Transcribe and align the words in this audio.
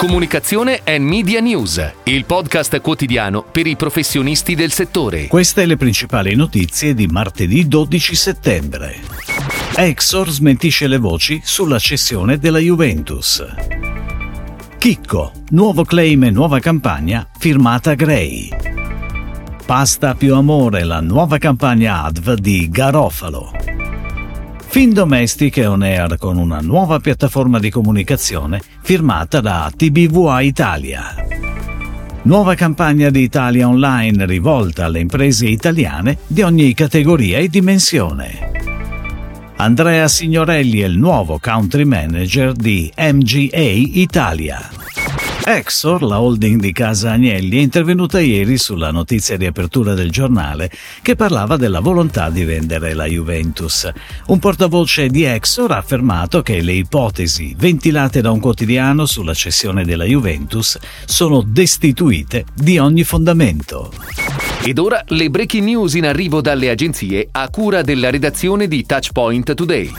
Comunicazione 0.00 0.80
e 0.82 0.98
Media 0.98 1.40
News, 1.40 1.92
il 2.04 2.24
podcast 2.24 2.80
quotidiano 2.80 3.42
per 3.42 3.66
i 3.66 3.76
professionisti 3.76 4.54
del 4.54 4.72
settore. 4.72 5.26
Queste 5.26 5.66
le 5.66 5.76
principali 5.76 6.34
notizie 6.34 6.94
di 6.94 7.06
martedì 7.06 7.68
12 7.68 8.14
settembre. 8.14 8.98
Exor 9.76 10.30
smentisce 10.30 10.86
le 10.86 10.96
voci 10.96 11.42
sulla 11.44 11.78
cessione 11.78 12.38
della 12.38 12.60
Juventus. 12.60 13.44
Chicco, 14.78 15.32
nuovo 15.50 15.84
claim 15.84 16.24
e 16.24 16.30
nuova 16.30 16.60
campagna 16.60 17.28
firmata 17.38 17.92
Gray. 17.92 18.48
Pasta 19.66 20.14
più 20.14 20.34
amore, 20.34 20.82
la 20.84 21.00
nuova 21.00 21.36
campagna 21.36 22.04
ADV 22.04 22.36
di 22.36 22.70
Garofalo. 22.70 23.52
Fin 24.70 24.92
Domestic 24.92 25.58
è 25.58 25.68
on 25.68 25.82
air 25.82 26.16
con 26.16 26.38
una 26.38 26.60
nuova 26.60 27.00
piattaforma 27.00 27.58
di 27.58 27.70
comunicazione 27.70 28.62
firmata 28.82 29.40
da 29.40 29.68
TBVA 29.76 30.42
Italia. 30.42 31.12
Nuova 32.22 32.54
campagna 32.54 33.10
di 33.10 33.20
Italia 33.20 33.66
Online 33.66 34.24
rivolta 34.26 34.84
alle 34.84 35.00
imprese 35.00 35.48
italiane 35.48 36.18
di 36.24 36.42
ogni 36.42 36.72
categoria 36.74 37.38
e 37.38 37.48
dimensione. 37.48 38.52
Andrea 39.56 40.06
Signorelli 40.06 40.78
è 40.82 40.86
il 40.86 40.98
nuovo 40.98 41.40
country 41.40 41.84
manager 41.84 42.52
di 42.52 42.92
MGA 42.96 43.58
Italia. 43.58 44.79
Exor, 45.56 46.02
la 46.02 46.20
holding 46.20 46.60
di 46.60 46.70
Casa 46.70 47.10
Agnelli, 47.10 47.58
è 47.58 47.60
intervenuta 47.60 48.20
ieri 48.20 48.56
sulla 48.56 48.92
notizia 48.92 49.36
di 49.36 49.46
apertura 49.46 49.94
del 49.94 50.10
giornale 50.10 50.70
che 51.02 51.16
parlava 51.16 51.56
della 51.56 51.80
volontà 51.80 52.30
di 52.30 52.44
vendere 52.44 52.94
la 52.94 53.06
Juventus. 53.06 53.90
Un 54.26 54.38
portavoce 54.38 55.08
di 55.08 55.24
Exor 55.24 55.72
ha 55.72 55.78
affermato 55.78 56.42
che 56.42 56.60
le 56.60 56.74
ipotesi 56.74 57.54
ventilate 57.58 58.20
da 58.20 58.30
un 58.30 58.38
quotidiano 58.38 59.06
sulla 59.06 59.34
cessione 59.34 59.84
della 59.84 60.04
Juventus 60.04 60.78
sono 61.04 61.42
destituite 61.42 62.44
di 62.54 62.78
ogni 62.78 63.02
fondamento. 63.02 63.92
Ed 64.62 64.78
ora 64.78 65.02
le 65.08 65.30
breaking 65.30 65.64
news 65.64 65.94
in 65.94 66.06
arrivo 66.06 66.40
dalle 66.40 66.70
agenzie 66.70 67.28
a 67.32 67.48
cura 67.48 67.82
della 67.82 68.10
redazione 68.10 68.68
di 68.68 68.86
Touchpoint 68.86 69.54
Today. 69.54 69.90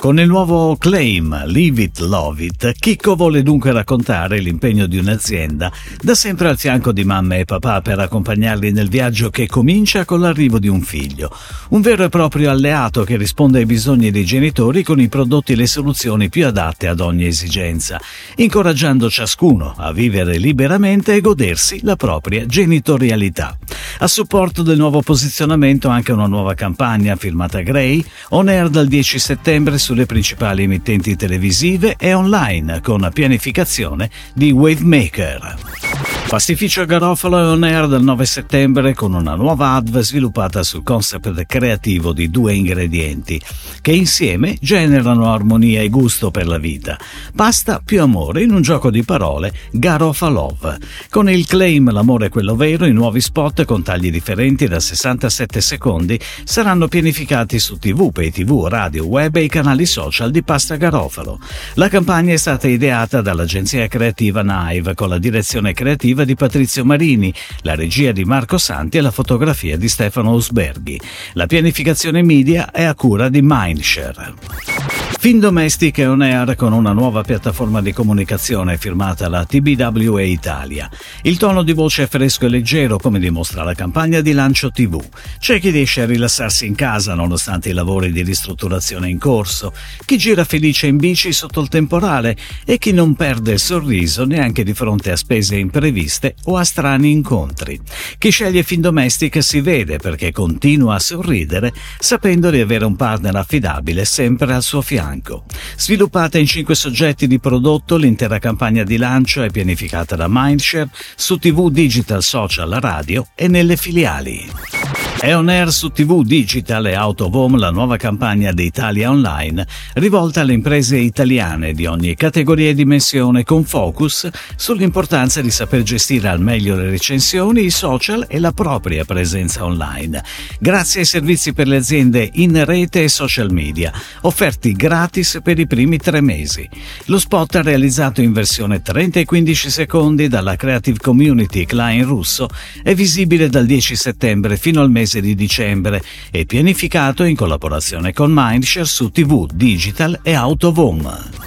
Con 0.00 0.18
il 0.18 0.28
nuovo 0.28 0.78
claim 0.78 1.44
Leave 1.44 1.82
It 1.82 1.98
Love 1.98 2.42
It, 2.42 2.72
Chicco 2.78 3.16
vuole 3.16 3.42
dunque 3.42 3.70
raccontare 3.70 4.38
l'impegno 4.38 4.86
di 4.86 4.96
un'azienda 4.96 5.70
da 6.00 6.14
sempre 6.14 6.48
al 6.48 6.56
fianco 6.56 6.90
di 6.90 7.04
mamma 7.04 7.36
e 7.36 7.44
papà 7.44 7.82
per 7.82 7.98
accompagnarli 7.98 8.72
nel 8.72 8.88
viaggio 8.88 9.28
che 9.28 9.46
comincia 9.46 10.06
con 10.06 10.20
l'arrivo 10.20 10.58
di 10.58 10.68
un 10.68 10.80
figlio. 10.80 11.30
Un 11.68 11.82
vero 11.82 12.04
e 12.04 12.08
proprio 12.08 12.50
alleato 12.50 13.04
che 13.04 13.18
risponde 13.18 13.58
ai 13.58 13.66
bisogni 13.66 14.10
dei 14.10 14.24
genitori 14.24 14.82
con 14.82 14.98
i 15.00 15.08
prodotti 15.08 15.52
e 15.52 15.56
le 15.56 15.66
soluzioni 15.66 16.30
più 16.30 16.46
adatte 16.46 16.86
ad 16.86 17.00
ogni 17.00 17.26
esigenza, 17.26 18.00
incoraggiando 18.36 19.10
ciascuno 19.10 19.74
a 19.76 19.92
vivere 19.92 20.38
liberamente 20.38 21.14
e 21.14 21.20
godersi 21.20 21.80
la 21.82 21.96
propria 21.96 22.46
genitorialità. 22.46 23.58
A 23.98 24.06
supporto 24.06 24.62
del 24.62 24.78
nuovo 24.78 25.02
posizionamento 25.02 25.88
anche 25.88 26.12
una 26.12 26.26
nuova 26.26 26.54
campagna 26.54 27.16
firmata 27.16 27.60
Gray, 27.60 28.02
on 28.30 28.48
air 28.48 28.70
dal 28.70 28.86
10 28.86 29.18
settembre 29.18 29.76
sulle 29.90 30.06
principali 30.06 30.62
emittenti 30.62 31.16
televisive 31.16 31.96
e 31.98 32.14
online 32.14 32.80
con 32.80 33.10
pianificazione 33.12 34.08
di 34.32 34.52
Wavemaker. 34.52 36.09
Pastificio 36.30 36.86
Garofalo 36.86 37.40
è 37.40 37.44
on 37.44 37.64
air 37.64 37.88
dal 37.88 38.04
9 38.04 38.24
settembre 38.24 38.94
con 38.94 39.14
una 39.14 39.34
nuova 39.34 39.72
adv 39.72 39.98
sviluppata 39.98 40.62
sul 40.62 40.84
concept 40.84 41.44
creativo 41.44 42.12
di 42.12 42.30
due 42.30 42.54
ingredienti 42.54 43.42
che 43.80 43.90
insieme 43.90 44.56
generano 44.60 45.32
armonia 45.32 45.82
e 45.82 45.88
gusto 45.88 46.30
per 46.30 46.46
la 46.46 46.58
vita. 46.58 46.96
Pasta 47.34 47.82
più 47.84 48.00
amore 48.00 48.44
in 48.44 48.52
un 48.52 48.62
gioco 48.62 48.92
di 48.92 49.02
parole 49.02 49.52
Garofalov. 49.72 50.76
Con 51.08 51.28
il 51.28 51.46
claim 51.46 51.90
L'amore 51.90 52.26
è 52.26 52.28
quello 52.28 52.54
vero, 52.54 52.86
i 52.86 52.92
nuovi 52.92 53.20
spot 53.20 53.64
con 53.64 53.82
tagli 53.82 54.12
differenti 54.12 54.68
da 54.68 54.78
67 54.78 55.60
secondi 55.60 56.20
saranno 56.44 56.86
pianificati 56.86 57.58
su 57.58 57.76
TV, 57.76 58.12
pay 58.12 58.30
TV, 58.30 58.66
radio, 58.68 59.04
web 59.04 59.34
e 59.34 59.42
i 59.42 59.48
canali 59.48 59.84
social 59.84 60.30
di 60.30 60.44
Pasta 60.44 60.76
Garofalo. 60.76 61.40
La 61.74 61.88
campagna 61.88 62.32
è 62.32 62.36
stata 62.36 62.68
ideata 62.68 63.20
dall'agenzia 63.20 63.88
creativa 63.88 64.42
Naive 64.42 64.94
con 64.94 65.08
la 65.08 65.18
direzione 65.18 65.72
creativa 65.72 66.18
di 66.24 66.34
Patrizio 66.34 66.84
Marini, 66.84 67.32
la 67.62 67.74
regia 67.74 68.12
di 68.12 68.24
Marco 68.24 68.58
Santi 68.58 68.98
e 68.98 69.00
la 69.00 69.10
fotografia 69.10 69.76
di 69.76 69.88
Stefano 69.88 70.30
Osberghi. 70.30 71.00
La 71.34 71.46
pianificazione 71.46 72.22
media 72.22 72.70
è 72.70 72.84
a 72.84 72.94
cura 72.94 73.28
di 73.28 73.40
Mindshare. 73.42 74.79
Fin 75.20 75.38
Domestic 75.38 75.98
è 75.98 76.08
on 76.08 76.22
air 76.22 76.54
con 76.56 76.72
una 76.72 76.92
nuova 76.92 77.20
piattaforma 77.20 77.82
di 77.82 77.92
comunicazione 77.92 78.78
firmata 78.78 79.28
la 79.28 79.44
TBWA 79.44 80.22
Italia. 80.22 80.88
Il 81.24 81.36
tono 81.36 81.62
di 81.62 81.74
voce 81.74 82.04
è 82.04 82.08
fresco 82.08 82.46
e 82.46 82.48
leggero 82.48 82.96
come 82.96 83.18
dimostra 83.18 83.62
la 83.62 83.74
campagna 83.74 84.22
di 84.22 84.32
lancio 84.32 84.70
TV. 84.70 84.98
C'è 85.38 85.60
chi 85.60 85.68
riesce 85.68 86.00
a 86.00 86.06
rilassarsi 86.06 86.64
in 86.64 86.74
casa 86.74 87.12
nonostante 87.12 87.68
i 87.68 87.74
lavori 87.74 88.12
di 88.12 88.22
ristrutturazione 88.22 89.10
in 89.10 89.18
corso, 89.18 89.74
chi 90.06 90.16
gira 90.16 90.44
felice 90.44 90.86
in 90.86 90.96
bici 90.96 91.34
sotto 91.34 91.60
il 91.60 91.68
temporale 91.68 92.34
e 92.64 92.78
chi 92.78 92.92
non 92.92 93.14
perde 93.14 93.52
il 93.52 93.60
sorriso 93.60 94.24
neanche 94.24 94.64
di 94.64 94.72
fronte 94.72 95.10
a 95.10 95.16
spese 95.16 95.56
impreviste 95.56 96.34
o 96.44 96.56
a 96.56 96.64
strani 96.64 97.10
incontri. 97.10 97.78
Chi 98.16 98.30
sceglie 98.30 98.62
Fin 98.62 98.80
Domestic 98.80 99.42
si 99.42 99.60
vede 99.60 99.98
perché 99.98 100.32
continua 100.32 100.94
a 100.94 100.98
sorridere 100.98 101.74
sapendo 101.98 102.48
di 102.48 102.60
avere 102.60 102.86
un 102.86 102.96
partner 102.96 103.36
affidabile 103.36 104.06
sempre 104.06 104.54
al 104.54 104.62
suo 104.62 104.80
fianco 104.80 105.08
fianco. 105.10 105.44
Sviluppata 105.76 106.38
in 106.38 106.46
cinque 106.46 106.74
soggetti 106.74 107.26
di 107.26 107.40
prodotto, 107.40 107.96
l'intera 107.96 108.38
campagna 108.38 108.84
di 108.84 108.96
lancio 108.96 109.42
è 109.42 109.50
pianificata 109.50 110.16
da 110.16 110.26
Mindshare 110.28 110.90
su 111.16 111.36
TV, 111.36 111.70
digital, 111.70 112.22
social, 112.22 112.70
radio 112.80 113.26
e 113.34 113.48
nelle 113.48 113.76
filiali. 113.76 114.79
È 115.22 115.36
on 115.36 115.50
air 115.50 115.70
su 115.70 115.90
TV 115.90 116.24
Digital 116.24 116.86
e 116.86 116.96
Out 116.96 117.20
of 117.20 117.34
Home 117.34 117.58
la 117.58 117.70
nuova 117.70 117.98
campagna 117.98 118.52
di 118.52 118.64
Italia 118.64 119.10
Online 119.10 119.66
rivolta 119.96 120.40
alle 120.40 120.54
imprese 120.54 120.96
italiane 120.96 121.74
di 121.74 121.84
ogni 121.84 122.14
categoria 122.14 122.70
e 122.70 122.74
dimensione 122.74 123.44
con 123.44 123.64
focus 123.64 124.30
sull'importanza 124.56 125.42
di 125.42 125.50
saper 125.50 125.82
gestire 125.82 126.28
al 126.28 126.40
meglio 126.40 126.74
le 126.74 126.88
recensioni, 126.88 127.66
i 127.66 127.70
social 127.70 128.24
e 128.30 128.38
la 128.38 128.52
propria 128.52 129.04
presenza 129.04 129.62
online. 129.62 130.24
Grazie 130.58 131.00
ai 131.00 131.06
servizi 131.06 131.52
per 131.52 131.68
le 131.68 131.76
aziende 131.76 132.26
in 132.36 132.64
rete 132.64 133.02
e 133.02 133.08
social 133.10 133.52
media, 133.52 133.92
offerti 134.22 134.72
gratis 134.72 135.40
per 135.42 135.58
i 135.58 135.66
primi 135.66 135.98
tre 135.98 136.22
mesi. 136.22 136.66
Lo 137.06 137.18
spot 137.18 137.56
realizzato 137.56 138.22
in 138.22 138.32
versione 138.32 138.80
30 138.80 139.20
e 139.20 139.24
15 139.26 139.68
secondi 139.68 140.28
dalla 140.28 140.56
Creative 140.56 140.96
Community 140.98 141.66
Klein 141.66 142.06
Russo 142.06 142.48
è 142.82 142.94
visibile 142.94 143.50
dal 143.50 143.66
10 143.66 143.96
settembre 143.96 144.56
fino 144.56 144.80
al 144.80 144.90
mese 144.90 145.08
mese 145.10 145.20
di 145.20 145.34
dicembre 145.34 146.00
e 146.30 146.46
pianificato 146.46 147.24
in 147.24 147.34
collaborazione 147.34 148.12
con 148.12 148.30
Mindshare 148.32 148.86
su 148.86 149.10
TV, 149.10 149.50
Digital 149.52 150.20
e 150.22 150.36
Home. 150.36 151.39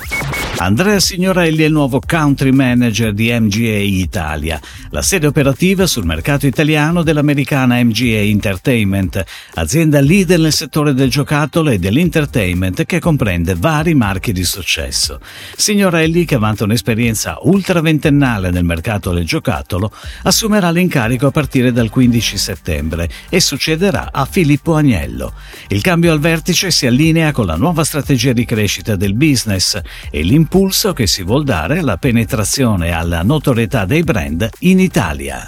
Andrea 0.57 0.99
Signorelli 0.99 1.63
è 1.63 1.65
il 1.65 1.71
nuovo 1.71 1.99
country 1.99 2.51
manager 2.51 3.11
di 3.11 3.31
MGA 3.31 3.75
Italia, 3.75 4.61
la 4.91 5.01
sede 5.01 5.25
operativa 5.25 5.87
sul 5.87 6.05
mercato 6.05 6.45
italiano 6.45 7.01
dell'americana 7.01 7.83
MGA 7.83 8.19
Entertainment, 8.19 9.21
azienda 9.55 9.99
leader 9.99 10.39
nel 10.39 10.53
settore 10.53 10.93
del 10.93 11.09
giocattolo 11.09 11.71
e 11.71 11.79
dell'entertainment 11.79 12.85
che 12.85 12.99
comprende 12.99 13.55
vari 13.55 13.95
marchi 13.95 14.31
di 14.31 14.43
successo. 14.43 15.19
Signorelli, 15.57 16.23
che 16.23 16.37
vanta 16.37 16.65
un'esperienza 16.65 17.39
ultraventennale 17.41 18.51
nel 18.51 18.63
mercato 18.63 19.11
del 19.11 19.25
giocattolo, 19.25 19.91
assumerà 20.21 20.69
l'incarico 20.69 21.27
a 21.27 21.31
partire 21.31 21.71
dal 21.71 21.89
15 21.89 22.37
settembre 22.37 23.09
e 23.27 23.41
succederà 23.41 24.11
a 24.13 24.25
Filippo 24.25 24.75
Agnello. 24.75 25.33
Il 25.69 25.81
cambio 25.81 26.13
al 26.13 26.19
vertice 26.19 26.69
si 26.69 26.85
allinea 26.85 27.31
con 27.31 27.47
la 27.47 27.55
nuova 27.55 27.83
strategia 27.83 28.33
di 28.33 28.45
crescita 28.45 28.95
del 28.95 29.15
business 29.15 29.81
e 30.09 30.21
l'impegno 30.21 30.42
l'impulso 30.43 30.91
che 30.91 31.07
si 31.07 31.23
vuol 31.23 31.45
dare 31.45 31.79
alla 31.79 31.95
penetrazione 31.95 32.87
e 32.87 32.91
alla 32.91 33.23
notorietà 33.23 33.85
dei 33.85 34.03
brand 34.03 34.49
in 34.59 34.79
Italia. 34.79 35.47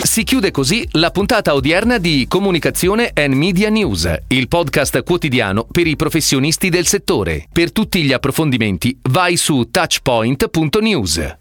Si 0.00 0.22
chiude 0.22 0.52
così 0.52 0.86
la 0.92 1.10
puntata 1.10 1.54
odierna 1.54 1.98
di 1.98 2.26
Comunicazione 2.28 3.10
and 3.14 3.34
Media 3.34 3.68
News, 3.68 4.08
il 4.28 4.46
podcast 4.46 5.02
quotidiano 5.02 5.66
per 5.68 5.88
i 5.88 5.96
professionisti 5.96 6.68
del 6.68 6.86
settore. 6.86 7.48
Per 7.50 7.72
tutti 7.72 8.02
gli 8.02 8.12
approfondimenti 8.12 8.96
vai 9.10 9.36
su 9.36 9.68
touchpoint.news. 9.70 11.36